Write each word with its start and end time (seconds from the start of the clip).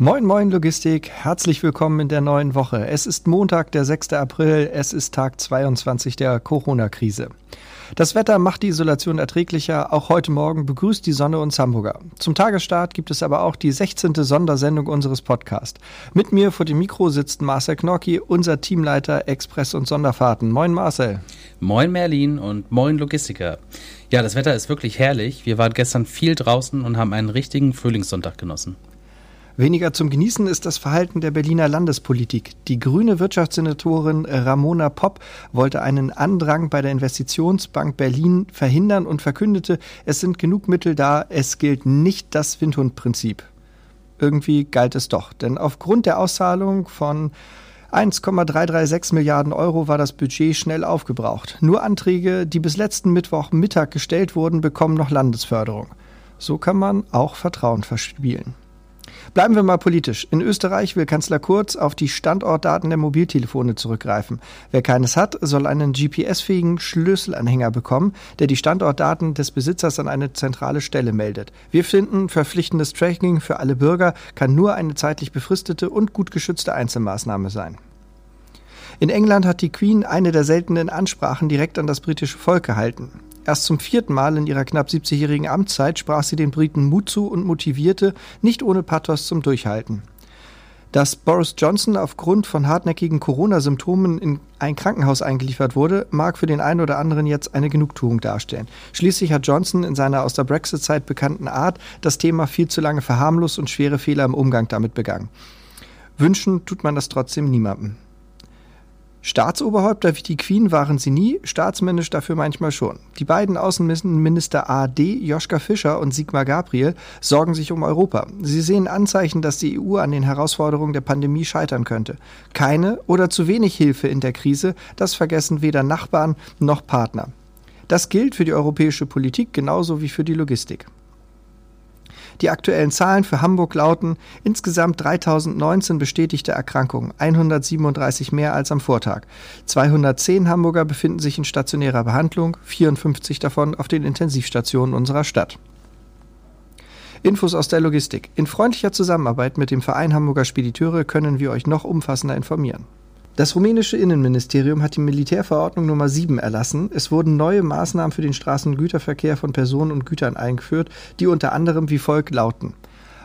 Moin, 0.00 0.24
moin 0.24 0.48
Logistik, 0.52 1.10
herzlich 1.10 1.64
willkommen 1.64 1.98
in 1.98 2.08
der 2.08 2.20
neuen 2.20 2.54
Woche. 2.54 2.86
Es 2.86 3.04
ist 3.04 3.26
Montag, 3.26 3.72
der 3.72 3.84
6. 3.84 4.12
April, 4.12 4.70
es 4.72 4.92
ist 4.92 5.12
Tag 5.12 5.40
22 5.40 6.14
der 6.14 6.38
Corona-Krise. 6.38 7.30
Das 7.96 8.14
Wetter 8.14 8.38
macht 8.38 8.62
die 8.62 8.68
Isolation 8.68 9.18
erträglicher. 9.18 9.92
Auch 9.92 10.08
heute 10.08 10.30
Morgen 10.30 10.66
begrüßt 10.66 11.04
die 11.04 11.12
Sonne 11.12 11.40
uns 11.40 11.58
Hamburger. 11.58 11.98
Zum 12.16 12.36
Tagesstart 12.36 12.94
gibt 12.94 13.10
es 13.10 13.24
aber 13.24 13.42
auch 13.42 13.56
die 13.56 13.72
16. 13.72 14.14
Sondersendung 14.14 14.86
unseres 14.86 15.20
Podcasts. 15.20 15.80
Mit 16.14 16.30
mir 16.30 16.52
vor 16.52 16.64
dem 16.64 16.78
Mikro 16.78 17.10
sitzt 17.10 17.42
Marcel 17.42 17.74
Knorki, 17.74 18.20
unser 18.20 18.60
Teamleiter 18.60 19.26
Express 19.26 19.74
und 19.74 19.88
Sonderfahrten. 19.88 20.52
Moin 20.52 20.72
Marcel. 20.72 21.18
Moin 21.58 21.90
Merlin 21.90 22.38
und 22.38 22.70
moin 22.70 22.98
Logistiker. 22.98 23.58
Ja, 24.12 24.22
das 24.22 24.36
Wetter 24.36 24.54
ist 24.54 24.68
wirklich 24.68 25.00
herrlich. 25.00 25.44
Wir 25.44 25.58
waren 25.58 25.74
gestern 25.74 26.06
viel 26.06 26.36
draußen 26.36 26.82
und 26.82 26.96
haben 26.96 27.12
einen 27.12 27.30
richtigen 27.30 27.72
Frühlingssonntag 27.72 28.38
genossen. 28.38 28.76
Weniger 29.58 29.92
zum 29.92 30.08
Genießen 30.08 30.46
ist 30.46 30.66
das 30.66 30.78
Verhalten 30.78 31.20
der 31.20 31.32
Berliner 31.32 31.66
Landespolitik. 31.66 32.52
Die 32.68 32.78
grüne 32.78 33.18
Wirtschaftssenatorin 33.18 34.24
Ramona 34.24 34.88
Popp 34.88 35.18
wollte 35.52 35.82
einen 35.82 36.12
Andrang 36.12 36.70
bei 36.70 36.80
der 36.80 36.92
Investitionsbank 36.92 37.96
Berlin 37.96 38.46
verhindern 38.52 39.04
und 39.04 39.20
verkündete, 39.20 39.80
es 40.04 40.20
sind 40.20 40.38
genug 40.38 40.68
Mittel 40.68 40.94
da, 40.94 41.26
es 41.28 41.58
gilt 41.58 41.86
nicht 41.86 42.36
das 42.36 42.60
Windhundprinzip. 42.60 43.42
Irgendwie 44.20 44.64
galt 44.64 44.94
es 44.94 45.08
doch, 45.08 45.32
denn 45.32 45.58
aufgrund 45.58 46.06
der 46.06 46.20
Auszahlung 46.20 46.86
von 46.86 47.32
1,336 47.90 49.12
Milliarden 49.12 49.52
Euro 49.52 49.88
war 49.88 49.98
das 49.98 50.12
Budget 50.12 50.54
schnell 50.54 50.84
aufgebraucht. 50.84 51.58
Nur 51.62 51.82
Anträge, 51.82 52.46
die 52.46 52.60
bis 52.60 52.76
letzten 52.76 53.10
Mittwoch 53.10 53.50
Mittag 53.50 53.90
gestellt 53.90 54.36
wurden, 54.36 54.60
bekommen 54.60 54.94
noch 54.94 55.10
Landesförderung. 55.10 55.88
So 56.38 56.58
kann 56.58 56.76
man 56.76 57.02
auch 57.10 57.34
Vertrauen 57.34 57.82
verspielen. 57.82 58.54
Bleiben 59.34 59.54
wir 59.54 59.62
mal 59.62 59.76
politisch. 59.76 60.26
In 60.30 60.40
Österreich 60.40 60.96
will 60.96 61.06
Kanzler 61.06 61.38
Kurz 61.38 61.76
auf 61.76 61.94
die 61.94 62.08
Standortdaten 62.08 62.90
der 62.90 62.96
Mobiltelefone 62.96 63.74
zurückgreifen. 63.74 64.40
Wer 64.70 64.82
keines 64.82 65.16
hat, 65.16 65.36
soll 65.40 65.66
einen 65.66 65.92
GPS-fähigen 65.92 66.78
Schlüsselanhänger 66.78 67.70
bekommen, 67.70 68.14
der 68.38 68.46
die 68.46 68.56
Standortdaten 68.56 69.34
des 69.34 69.50
Besitzers 69.50 69.98
an 69.98 70.08
eine 70.08 70.32
zentrale 70.32 70.80
Stelle 70.80 71.12
meldet. 71.12 71.52
Wir 71.70 71.84
finden, 71.84 72.28
verpflichtendes 72.28 72.92
Tracking 72.92 73.40
für 73.40 73.60
alle 73.60 73.76
Bürger 73.76 74.14
kann 74.34 74.54
nur 74.54 74.74
eine 74.74 74.94
zeitlich 74.94 75.32
befristete 75.32 75.90
und 75.90 76.12
gut 76.12 76.30
geschützte 76.30 76.74
Einzelmaßnahme 76.74 77.50
sein. 77.50 77.76
In 79.00 79.10
England 79.10 79.46
hat 79.46 79.60
die 79.60 79.70
Queen 79.70 80.04
eine 80.04 80.32
der 80.32 80.44
seltenen 80.44 80.88
Ansprachen 80.88 81.48
direkt 81.48 81.78
an 81.78 81.86
das 81.86 82.00
britische 82.00 82.36
Volk 82.36 82.64
gehalten. 82.64 83.10
Erst 83.48 83.64
zum 83.64 83.78
vierten 83.78 84.12
Mal 84.12 84.36
in 84.36 84.46
ihrer 84.46 84.66
knapp 84.66 84.88
70-jährigen 84.88 85.48
Amtszeit 85.48 85.98
sprach 85.98 86.22
sie 86.22 86.36
den 86.36 86.50
Briten 86.50 86.84
Mut 86.84 87.08
zu 87.08 87.28
und 87.28 87.46
motivierte, 87.46 88.12
nicht 88.42 88.62
ohne 88.62 88.82
Pathos 88.82 89.26
zum 89.26 89.40
Durchhalten. 89.40 90.02
Dass 90.92 91.16
Boris 91.16 91.54
Johnson 91.56 91.96
aufgrund 91.96 92.46
von 92.46 92.68
hartnäckigen 92.68 93.20
Corona-Symptomen 93.20 94.18
in 94.18 94.40
ein 94.58 94.76
Krankenhaus 94.76 95.22
eingeliefert 95.22 95.76
wurde, 95.76 96.06
mag 96.10 96.36
für 96.36 96.44
den 96.44 96.60
einen 96.60 96.82
oder 96.82 96.98
anderen 96.98 97.26
jetzt 97.26 97.54
eine 97.54 97.70
Genugtuung 97.70 98.20
darstellen. 98.20 98.68
Schließlich 98.92 99.32
hat 99.32 99.46
Johnson 99.46 99.82
in 99.82 99.94
seiner 99.94 100.24
aus 100.24 100.34
der 100.34 100.44
Brexit-Zeit 100.44 101.06
bekannten 101.06 101.48
Art 101.48 101.78
das 102.02 102.18
Thema 102.18 102.46
viel 102.48 102.68
zu 102.68 102.82
lange 102.82 103.00
verharmlost 103.00 103.58
und 103.58 103.70
schwere 103.70 103.98
Fehler 103.98 104.26
im 104.26 104.34
Umgang 104.34 104.68
damit 104.68 104.92
begangen. 104.92 105.30
Wünschen 106.18 106.66
tut 106.66 106.84
man 106.84 106.94
das 106.94 107.08
trotzdem 107.08 107.48
niemandem. 107.48 107.96
Staatsoberhäupter 109.20 110.16
wie 110.16 110.22
die 110.22 110.36
Queen 110.36 110.70
waren 110.70 110.98
sie 110.98 111.10
nie, 111.10 111.40
staatsmännisch 111.42 112.08
dafür 112.08 112.36
manchmal 112.36 112.70
schon. 112.70 112.98
Die 113.18 113.24
beiden 113.24 113.56
Außenminister 113.56 114.70
AD, 114.70 115.02
Joschka 115.02 115.58
Fischer 115.58 115.98
und 116.00 116.14
Sigmar 116.14 116.44
Gabriel, 116.44 116.94
sorgen 117.20 117.54
sich 117.54 117.72
um 117.72 117.82
Europa. 117.82 118.26
Sie 118.40 118.60
sehen 118.60 118.86
Anzeichen, 118.86 119.42
dass 119.42 119.58
die 119.58 119.78
EU 119.78 119.96
an 119.96 120.12
den 120.12 120.22
Herausforderungen 120.22 120.92
der 120.92 121.00
Pandemie 121.00 121.44
scheitern 121.44 121.84
könnte. 121.84 122.16
Keine 122.52 123.00
oder 123.06 123.28
zu 123.28 123.48
wenig 123.48 123.76
Hilfe 123.76 124.08
in 124.08 124.20
der 124.20 124.32
Krise, 124.32 124.74
das 124.96 125.14
vergessen 125.14 125.62
weder 125.62 125.82
Nachbarn 125.82 126.36
noch 126.60 126.86
Partner. 126.86 127.28
Das 127.88 128.10
gilt 128.10 128.34
für 128.34 128.44
die 128.44 128.52
europäische 128.52 129.06
Politik 129.06 129.52
genauso 129.52 130.00
wie 130.00 130.08
für 130.08 130.24
die 130.24 130.34
Logistik. 130.34 130.86
Die 132.40 132.50
aktuellen 132.50 132.90
Zahlen 132.90 133.24
für 133.24 133.42
Hamburg 133.42 133.74
lauten 133.74 134.16
insgesamt 134.44 135.02
3019 135.02 135.98
bestätigte 135.98 136.52
Erkrankungen, 136.52 137.12
137 137.18 138.30
mehr 138.32 138.54
als 138.54 138.70
am 138.70 138.80
Vortag. 138.80 139.22
210 139.66 140.48
Hamburger 140.48 140.84
befinden 140.84 141.18
sich 141.18 141.38
in 141.38 141.44
stationärer 141.44 142.04
Behandlung, 142.04 142.56
54 142.62 143.40
davon 143.40 143.74
auf 143.74 143.88
den 143.88 144.04
Intensivstationen 144.04 144.94
unserer 144.94 145.24
Stadt. 145.24 145.58
Infos 147.24 147.54
aus 147.54 147.66
der 147.66 147.80
Logistik. 147.80 148.30
In 148.36 148.46
freundlicher 148.46 148.92
Zusammenarbeit 148.92 149.58
mit 149.58 149.72
dem 149.72 149.82
Verein 149.82 150.14
Hamburger 150.14 150.44
Spediteure 150.44 151.04
können 151.04 151.40
wir 151.40 151.50
euch 151.50 151.66
noch 151.66 151.82
umfassender 151.82 152.36
informieren. 152.36 152.84
Das 153.38 153.54
rumänische 153.54 153.96
Innenministerium 153.96 154.82
hat 154.82 154.96
die 154.96 155.00
Militärverordnung 155.00 155.86
Nummer 155.86 156.08
7 156.08 156.40
erlassen. 156.40 156.90
Es 156.92 157.12
wurden 157.12 157.36
neue 157.36 157.62
Maßnahmen 157.62 158.10
für 158.10 158.20
den 158.20 158.32
Straßengüterverkehr 158.32 159.36
von 159.36 159.52
Personen 159.52 159.92
und 159.92 160.04
Gütern 160.04 160.36
eingeführt, 160.36 160.88
die 161.20 161.28
unter 161.28 161.52
anderem 161.52 161.88
wie 161.88 161.98
folgt 161.98 162.34
lauten. 162.34 162.74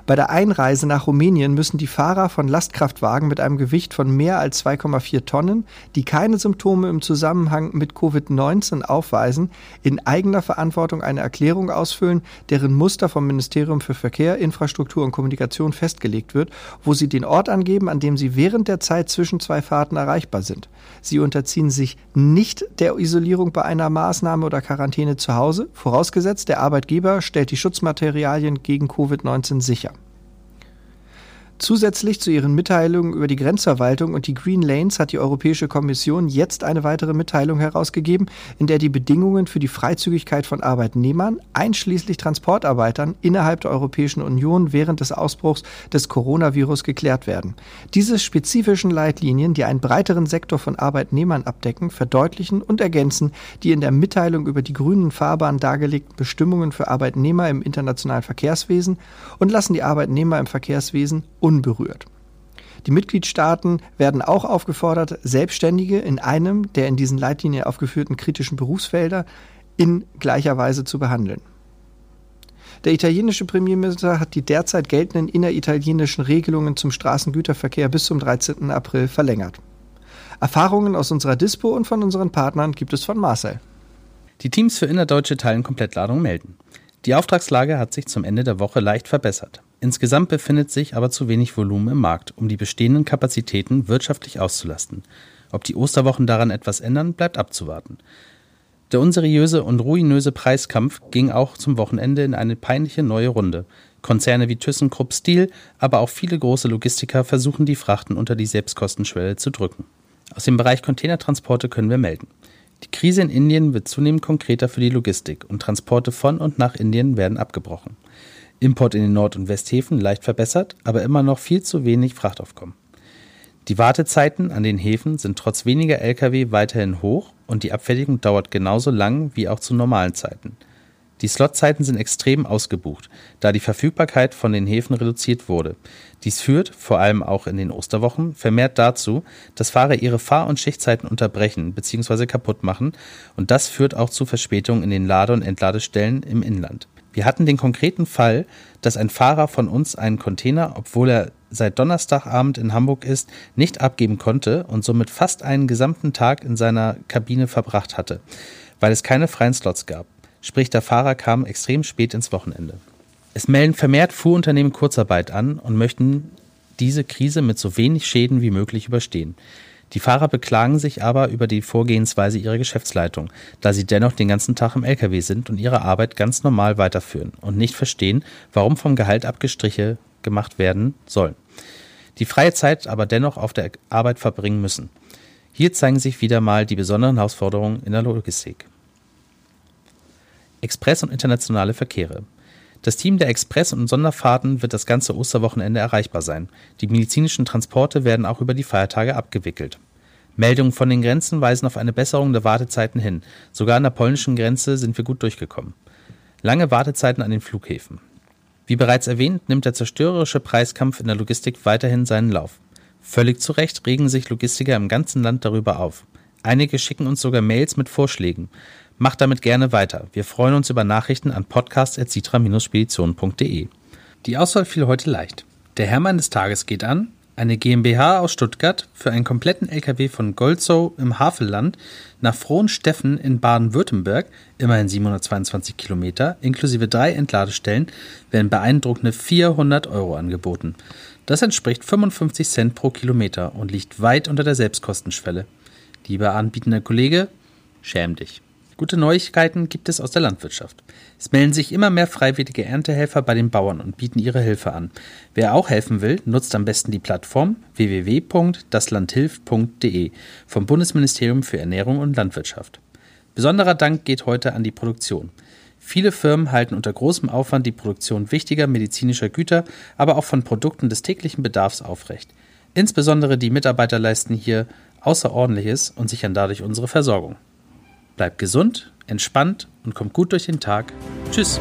Bei 0.05 0.17
der 0.17 0.29
Einreise 0.29 0.85
nach 0.85 1.07
Rumänien 1.07 1.53
müssen 1.53 1.77
die 1.77 1.87
Fahrer 1.87 2.27
von 2.27 2.49
Lastkraftwagen 2.49 3.29
mit 3.29 3.39
einem 3.39 3.57
Gewicht 3.57 3.93
von 3.93 4.13
mehr 4.13 4.37
als 4.37 4.65
2,4 4.65 5.23
Tonnen, 5.23 5.65
die 5.95 6.03
keine 6.03 6.37
Symptome 6.37 6.89
im 6.89 7.01
Zusammenhang 7.01 7.69
mit 7.71 7.93
Covid-19 7.93 8.81
aufweisen, 8.81 9.49
in 9.81 10.05
eigener 10.05 10.41
Verantwortung 10.41 11.01
eine 11.01 11.21
Erklärung 11.21 11.69
ausfüllen, 11.71 12.21
deren 12.49 12.73
Muster 12.73 13.07
vom 13.07 13.25
Ministerium 13.25 13.79
für 13.79 13.93
Verkehr, 13.93 14.39
Infrastruktur 14.39 15.05
und 15.05 15.13
Kommunikation 15.13 15.71
festgelegt 15.71 16.35
wird, 16.35 16.49
wo 16.83 16.93
sie 16.93 17.07
den 17.07 17.23
Ort 17.23 17.47
angeben, 17.47 17.87
an 17.87 18.01
dem 18.01 18.17
sie 18.17 18.35
während 18.35 18.67
der 18.67 18.81
Zeit 18.81 19.07
zwischen 19.07 19.39
zwei 19.39 19.61
Fahrten 19.61 19.95
erreichbar 19.95 20.41
sind. 20.41 20.67
Sie 21.01 21.19
unterziehen 21.19 21.69
sich 21.69 21.95
nicht 22.13 22.65
der 22.79 22.97
Isolierung 22.97 23.53
bei 23.53 23.61
einer 23.61 23.89
Maßnahme 23.89 24.45
oder 24.45 24.61
Quarantäne 24.61 25.15
zu 25.15 25.35
Hause, 25.35 25.69
vorausgesetzt 25.71 26.49
der 26.49 26.59
Arbeitgeber 26.59 27.21
stellt 27.21 27.51
die 27.51 27.57
Schutzmaterialien 27.57 28.63
gegen 28.63 28.87
Covid-19 28.89 29.61
sicher. 29.61 29.92
Zusätzlich 31.63 32.19
zu 32.19 32.29
ihren 32.29 32.55
Mitteilungen 32.55 33.13
über 33.13 33.27
die 33.27 33.37
Grenzverwaltung 33.37 34.15
und 34.15 34.27
die 34.27 34.33
Green 34.33 34.61
Lanes 34.61 34.99
hat 34.99 35.13
die 35.13 35.19
Europäische 35.19 35.69
Kommission 35.69 36.27
jetzt 36.27 36.61
eine 36.61 36.83
weitere 36.83 37.13
Mitteilung 37.13 37.57
herausgegeben, 37.57 38.27
in 38.59 38.67
der 38.67 38.79
die 38.79 38.89
Bedingungen 38.89 39.47
für 39.47 39.59
die 39.59 39.69
Freizügigkeit 39.69 40.45
von 40.45 40.61
Arbeitnehmern, 40.61 41.39
einschließlich 41.53 42.17
Transportarbeitern, 42.17 43.15
innerhalb 43.21 43.61
der 43.61 43.71
Europäischen 43.71 44.21
Union 44.21 44.73
während 44.73 44.99
des 44.99 45.13
Ausbruchs 45.13 45.63
des 45.93 46.09
Coronavirus 46.09 46.83
geklärt 46.83 47.27
werden. 47.27 47.55
Diese 47.93 48.19
spezifischen 48.19 48.91
Leitlinien, 48.91 49.53
die 49.53 49.63
einen 49.63 49.79
breiteren 49.79 50.25
Sektor 50.25 50.59
von 50.59 50.75
Arbeitnehmern 50.75 51.43
abdecken, 51.43 51.91
verdeutlichen 51.91 52.61
und 52.61 52.81
ergänzen 52.81 53.31
die 53.63 53.71
in 53.71 53.79
der 53.79 53.91
Mitteilung 53.91 54.47
über 54.47 54.63
die 54.63 54.73
grünen 54.73 55.11
Fahrbahn 55.11 55.59
dargelegten 55.59 56.17
Bestimmungen 56.17 56.73
für 56.73 56.89
Arbeitnehmer 56.89 57.47
im 57.47 57.61
internationalen 57.61 58.21
Verkehrswesen 58.21 58.97
und 59.39 59.49
lassen 59.49 59.73
die 59.73 59.83
Arbeitnehmer 59.83 60.39
im 60.39 60.45
Verkehrswesen 60.45 61.23
unberührt. 61.53 62.05
Die 62.85 62.91
Mitgliedstaaten 62.91 63.81
werden 63.97 64.21
auch 64.21 64.43
aufgefordert, 64.43 65.17
Selbstständige 65.23 65.99
in 65.99 66.19
einem 66.19 66.71
der 66.73 66.87
in 66.87 66.95
diesen 66.95 67.17
Leitlinien 67.17 67.63
aufgeführten 67.63 68.17
kritischen 68.17 68.57
Berufsfelder 68.57 69.25
in 69.77 70.05
gleicher 70.19 70.57
Weise 70.57 70.83
zu 70.83 70.99
behandeln. 70.99 71.41
Der 72.83 72.93
italienische 72.93 73.45
Premierminister 73.45 74.19
hat 74.19 74.35
die 74.35 74.41
derzeit 74.41 74.89
geltenden 74.89 75.29
inneritalienischen 75.29 76.23
Regelungen 76.23 76.75
zum 76.75 76.91
Straßengüterverkehr 76.91 77.87
bis 77.87 78.05
zum 78.05 78.19
13. 78.19 78.71
April 78.71 79.07
verlängert. 79.07 79.59
Erfahrungen 80.41 80.95
aus 80.95 81.11
unserer 81.11 81.37
Dispo 81.37 81.69
und 81.69 81.85
von 81.85 82.03
unseren 82.03 82.31
Partnern 82.31 82.73
gibt 82.73 82.91
es 82.91 83.05
von 83.05 83.17
Marcel. 83.17 83.61
Die 84.41 84.49
Teams 84.49 84.77
für 84.77 84.87
innerdeutsche 84.87 85.37
Teilen 85.37 85.63
Komplettladung 85.63 86.21
melden. 86.21 86.57
Die 87.05 87.15
Auftragslage 87.15 87.77
hat 87.77 87.93
sich 87.93 88.07
zum 88.07 88.25
Ende 88.25 88.43
der 88.43 88.59
Woche 88.59 88.81
leicht 88.81 89.07
verbessert. 89.07 89.61
Insgesamt 89.83 90.29
befindet 90.29 90.71
sich 90.71 90.95
aber 90.95 91.09
zu 91.09 91.27
wenig 91.27 91.57
Volumen 91.57 91.89
im 91.89 91.97
Markt, 91.97 92.33
um 92.37 92.47
die 92.47 92.55
bestehenden 92.55 93.03
Kapazitäten 93.03 93.89
wirtschaftlich 93.89 94.39
auszulasten. 94.39 95.03
Ob 95.51 95.65
die 95.65 95.75
Osterwochen 95.75 96.25
daran 96.25 96.51
etwas 96.51 96.79
ändern, 96.79 97.11
bleibt 97.11 97.37
abzuwarten. 97.37 97.97
Der 98.93 99.01
unseriöse 99.01 99.61
und 99.61 99.81
ruinöse 99.81 100.31
Preiskampf 100.31 101.01
ging 101.11 101.31
auch 101.31 101.57
zum 101.57 101.75
Wochenende 101.75 102.23
in 102.23 102.33
eine 102.33 102.55
peinliche 102.55 103.03
neue 103.03 103.27
Runde. 103.27 103.65
Konzerne 104.01 104.47
wie 104.47 104.55
ThyssenKrupp 104.55 105.13
Steel, 105.13 105.49
aber 105.79 105.99
auch 105.99 106.07
viele 106.07 106.39
große 106.39 106.69
Logistiker 106.69 107.25
versuchen 107.25 107.65
die 107.65 107.75
Frachten 107.75 108.15
unter 108.15 108.37
die 108.37 108.45
Selbstkostenschwelle 108.45 109.35
zu 109.35 109.49
drücken. 109.49 109.83
Aus 110.33 110.45
dem 110.45 110.55
Bereich 110.55 110.81
Containertransporte 110.81 111.67
können 111.67 111.89
wir 111.89 111.97
melden. 111.97 112.27
Die 112.85 112.91
Krise 112.91 113.21
in 113.21 113.29
Indien 113.29 113.73
wird 113.73 113.89
zunehmend 113.89 114.21
konkreter 114.21 114.69
für 114.69 114.79
die 114.79 114.89
Logistik 114.89 115.43
und 115.49 115.61
Transporte 115.61 116.13
von 116.13 116.37
und 116.37 116.57
nach 116.57 116.75
Indien 116.75 117.17
werden 117.17 117.37
abgebrochen. 117.37 117.97
Import 118.63 118.95
in 118.95 119.01
den 119.01 119.13
Nord- 119.13 119.35
und 119.35 119.47
Westhäfen 119.47 119.99
leicht 119.99 120.23
verbessert, 120.23 120.75
aber 120.83 121.03
immer 121.03 121.21
noch 121.21 121.39
viel 121.39 121.61
zu 121.61 121.85
wenig 121.85 122.13
Frachtaufkommen. 122.13 122.75
Die 123.67 123.77
Wartezeiten 123.77 124.51
an 124.51 124.63
den 124.63 124.77
Häfen 124.77 125.17
sind 125.17 125.37
trotz 125.37 125.65
weniger 125.65 125.99
Lkw 125.99 126.51
weiterhin 126.51 127.01
hoch 127.01 127.31
und 127.47 127.63
die 127.63 127.71
Abfertigung 127.71 128.19
dauert 128.19 128.51
genauso 128.51 128.91
lang 128.91 129.31
wie 129.35 129.47
auch 129.47 129.59
zu 129.59 129.73
normalen 129.73 130.13
Zeiten. 130.13 130.57
Die 131.21 131.29
Slotzeiten 131.29 131.85
sind 131.85 131.95
extrem 131.95 132.45
ausgebucht, 132.45 133.09
da 133.39 133.53
die 133.53 133.61
Verfügbarkeit 133.61 134.35
von 134.35 134.51
den 134.51 134.67
Häfen 134.67 134.93
reduziert 134.93 135.47
wurde. 135.47 135.77
Dies 136.25 136.41
führt, 136.41 136.75
vor 136.75 136.99
allem 136.99 137.23
auch 137.23 137.47
in 137.47 137.55
den 137.55 137.71
Osterwochen, 137.71 138.33
vermehrt 138.33 138.77
dazu, 138.77 139.23
dass 139.55 139.69
Fahrer 139.69 139.95
ihre 139.95 140.19
Fahr- 140.19 140.47
und 140.47 140.59
Schichtzeiten 140.59 141.07
unterbrechen 141.07 141.73
bzw. 141.73 142.25
kaputt 142.25 142.63
machen 142.63 142.91
und 143.37 143.51
das 143.51 143.69
führt 143.69 143.95
auch 143.95 144.09
zu 144.09 144.25
Verspätungen 144.25 144.83
in 144.83 144.89
den 144.89 145.07
Lade- 145.07 145.31
und 145.31 145.43
Entladestellen 145.43 146.23
im 146.23 146.43
Inland. 146.43 146.89
Wir 147.13 147.25
hatten 147.25 147.45
den 147.45 147.57
konkreten 147.57 148.05
Fall, 148.05 148.45
dass 148.81 148.97
ein 148.97 149.09
Fahrer 149.09 149.47
von 149.47 149.67
uns 149.67 149.95
einen 149.95 150.19
Container, 150.19 150.73
obwohl 150.75 151.09
er 151.09 151.31
seit 151.51 151.77
Donnerstagabend 151.77 152.57
in 152.57 152.73
Hamburg 152.73 153.05
ist, 153.05 153.29
nicht 153.55 153.81
abgeben 153.81 154.17
konnte 154.17 154.63
und 154.65 154.83
somit 154.83 155.09
fast 155.09 155.43
einen 155.43 155.67
gesamten 155.67 156.11
Tag 156.11 156.43
in 156.43 156.57
seiner 156.57 156.97
Kabine 157.07 157.47
verbracht 157.47 157.97
hatte, 157.97 158.19
weil 158.79 158.91
es 158.91 159.03
keine 159.03 159.27
freien 159.27 159.53
Slots 159.53 159.85
gab. 159.85 160.07
Sprich, 160.41 160.69
der 160.69 160.81
Fahrer 160.81 161.15
kam 161.15 161.45
extrem 161.45 161.83
spät 161.83 162.13
ins 162.13 162.31
Wochenende. 162.31 162.73
Es 163.35 163.47
melden 163.47 163.73
vermehrt 163.73 164.11
Fuhrunternehmen 164.11 164.73
Kurzarbeit 164.73 165.31
an 165.31 165.57
und 165.59 165.77
möchten 165.77 166.31
diese 166.79 167.03
Krise 167.03 167.41
mit 167.41 167.59
so 167.59 167.77
wenig 167.77 168.07
Schäden 168.07 168.41
wie 168.41 168.51
möglich 168.51 168.87
überstehen. 168.87 169.35
Die 169.93 169.99
Fahrer 169.99 170.27
beklagen 170.27 170.79
sich 170.79 171.03
aber 171.03 171.29
über 171.29 171.45
die 171.45 171.61
Vorgehensweise 171.61 172.39
ihrer 172.39 172.57
Geschäftsleitung, 172.57 173.31
da 173.61 173.73
sie 173.73 173.85
dennoch 173.85 174.13
den 174.13 174.27
ganzen 174.27 174.55
Tag 174.55 174.75
im 174.75 174.83
LKW 174.83 175.19
sind 175.19 175.49
und 175.49 175.59
ihre 175.59 175.83
Arbeit 175.83 176.15
ganz 176.15 176.43
normal 176.43 176.77
weiterführen 176.77 177.33
und 177.41 177.57
nicht 177.57 177.75
verstehen, 177.75 178.25
warum 178.51 178.75
vom 178.75 178.95
Gehalt 178.95 179.25
Abgestriche 179.25 179.97
gemacht 180.23 180.57
werden 180.57 180.95
sollen. 181.05 181.35
Die 182.17 182.25
freie 182.25 182.53
Zeit 182.53 182.87
aber 182.87 183.05
dennoch 183.05 183.37
auf 183.37 183.53
der 183.53 183.71
Arbeit 183.89 184.19
verbringen 184.19 184.61
müssen. 184.61 184.89
Hier 185.51 185.73
zeigen 185.73 185.99
sich 185.99 186.21
wieder 186.21 186.41
mal 186.41 186.65
die 186.65 186.75
besonderen 186.75 187.17
Herausforderungen 187.17 187.83
in 187.85 187.91
der 187.91 188.01
Logistik. 188.01 188.65
Express- 190.61 191.03
und 191.03 191.11
internationale 191.11 191.73
Verkehre. 191.73 192.23
Das 192.83 192.97
Team 192.97 193.17
der 193.17 193.29
Express- 193.29 193.73
und 193.73 193.87
Sonderfahrten 193.87 194.61
wird 194.61 194.73
das 194.73 194.85
ganze 194.85 195.15
Osterwochenende 195.15 195.79
erreichbar 195.79 196.21
sein. 196.21 196.49
Die 196.81 196.87
medizinischen 196.87 197.45
Transporte 197.45 198.03
werden 198.03 198.25
auch 198.25 198.41
über 198.41 198.53
die 198.53 198.63
Feiertage 198.63 199.15
abgewickelt. 199.15 199.79
Meldungen 200.35 200.73
von 200.73 200.89
den 200.89 201.01
Grenzen 201.01 201.39
weisen 201.39 201.65
auf 201.65 201.77
eine 201.77 201.93
Besserung 201.93 202.33
der 202.33 202.43
Wartezeiten 202.43 202.99
hin. 202.99 203.21
Sogar 203.53 203.77
an 203.77 203.83
der 203.83 203.91
polnischen 203.91 204.35
Grenze 204.35 204.77
sind 204.77 204.97
wir 204.97 205.05
gut 205.05 205.23
durchgekommen. 205.23 205.73
Lange 206.41 206.71
Wartezeiten 206.71 207.23
an 207.23 207.31
den 207.31 207.39
Flughäfen. 207.39 207.99
Wie 208.67 208.75
bereits 208.75 209.07
erwähnt, 209.07 209.47
nimmt 209.47 209.63
der 209.63 209.73
zerstörerische 209.73 210.41
Preiskampf 210.41 210.99
in 210.99 211.07
der 211.07 211.15
Logistik 211.15 211.65
weiterhin 211.65 212.05
seinen 212.05 212.31
Lauf. 212.31 212.59
Völlig 213.01 213.39
zu 213.39 213.53
Recht 213.53 213.85
regen 213.87 214.09
sich 214.09 214.29
Logistiker 214.29 214.75
im 214.75 214.89
ganzen 214.89 215.23
Land 215.23 215.45
darüber 215.45 215.79
auf. 215.79 216.05
Einige 216.41 216.77
schicken 216.77 217.07
uns 217.07 217.21
sogar 217.21 217.41
Mails 217.41 217.77
mit 217.77 217.87
Vorschlägen. 217.87 218.49
Macht 219.03 219.19
damit 219.19 219.41
gerne 219.41 219.73
weiter. 219.73 220.07
Wir 220.13 220.23
freuen 220.23 220.53
uns 220.53 220.69
über 220.69 220.85
Nachrichten 220.85 221.31
an 221.31 221.43
podcast.citra-spedition.de. 221.43 223.67
Die 224.25 224.37
Auswahl 224.37 224.63
fiel 224.63 224.87
heute 224.87 225.09
leicht. 225.09 225.43
Der 225.75 225.87
Hermann 225.87 226.15
des 226.15 226.29
Tages 226.29 226.65
geht 226.65 226.85
an 226.85 227.09
eine 227.35 227.57
GmbH 227.57 228.19
aus 228.19 228.31
Stuttgart 228.31 228.87
für 228.93 229.11
einen 229.11 229.25
kompletten 229.25 229.67
LKW 229.67 230.07
von 230.07 230.37
Golzow 230.37 230.93
im 230.97 231.19
Havelland 231.19 231.77
nach 232.21 232.33
Frohnsteffen 232.33 233.17
in 233.17 233.41
Baden-Württemberg, 233.41 234.27
immerhin 234.57 234.87
722 234.87 235.75
Kilometer, 235.75 236.37
inklusive 236.39 236.87
drei 236.87 237.11
Entladestellen, 237.11 237.87
werden 238.31 238.49
beeindruckende 238.49 239.11
400 239.11 239.85
Euro 239.87 240.15
angeboten. 240.15 240.75
Das 241.25 241.41
entspricht 241.41 241.83
55 241.83 242.47
Cent 242.47 242.73
pro 242.73 242.89
Kilometer 242.89 243.53
und 243.53 243.69
liegt 243.69 244.01
weit 244.01 244.29
unter 244.29 244.45
der 244.45 244.55
Selbstkostenschwelle. 244.55 245.45
Lieber 246.07 246.35
anbietender 246.35 246.79
Kollege, 246.79 247.27
schäm 247.81 248.15
dich. 248.15 248.41
Gute 248.75 248.97
Neuigkeiten 248.97 249.69
gibt 249.69 249.87
es 249.87 250.01
aus 250.01 250.09
der 250.11 250.23
Landwirtschaft. 250.23 250.83
Es 251.19 251.31
melden 251.31 251.53
sich 251.53 251.71
immer 251.71 251.91
mehr 251.91 252.07
freiwillige 252.07 252.65
Erntehelfer 252.65 253.21
bei 253.21 253.35
den 253.35 253.51
Bauern 253.51 253.79
und 253.79 253.97
bieten 253.97 254.17
ihre 254.19 254.41
Hilfe 254.41 254.73
an. 254.73 254.89
Wer 255.35 255.53
auch 255.53 255.69
helfen 255.69 256.01
will, 256.01 256.19
nutzt 256.25 256.55
am 256.55 256.65
besten 256.65 256.91
die 256.91 256.99
Plattform 256.99 257.57
www.daslandhilft.de 257.75 260.11
vom 260.47 260.65
Bundesministerium 260.65 261.43
für 261.43 261.59
Ernährung 261.59 261.99
und 261.99 262.15
Landwirtschaft. 262.15 262.79
Besonderer 263.35 263.75
Dank 263.75 264.05
geht 264.05 264.25
heute 264.25 264.53
an 264.53 264.63
die 264.63 264.71
Produktion. 264.71 265.29
Viele 265.79 266.11
Firmen 266.11 266.51
halten 266.51 266.75
unter 266.75 266.93
großem 266.93 267.29
Aufwand 267.29 267.65
die 267.65 267.71
Produktion 267.71 268.31
wichtiger 268.31 268.67
medizinischer 268.67 269.29
Güter, 269.29 269.65
aber 269.97 270.17
auch 270.17 270.23
von 270.23 270.43
Produkten 270.43 270.89
des 270.89 271.01
täglichen 271.01 271.43
Bedarfs 271.43 271.81
aufrecht. 271.81 272.29
Insbesondere 272.73 273.37
die 273.37 273.49
Mitarbeiter 273.49 273.99
leisten 273.99 274.33
hier 274.33 274.65
Außerordentliches 275.01 275.93
und 275.95 276.09
sichern 276.09 276.33
dadurch 276.33 276.63
unsere 276.63 276.87
Versorgung. 276.87 277.35
Bleibt 278.15 278.37
gesund, 278.37 278.93
entspannt 279.07 279.67
und 279.83 279.95
kommt 279.95 280.13
gut 280.13 280.31
durch 280.31 280.45
den 280.45 280.59
Tag. 280.59 280.93
Tschüss. 281.31 281.59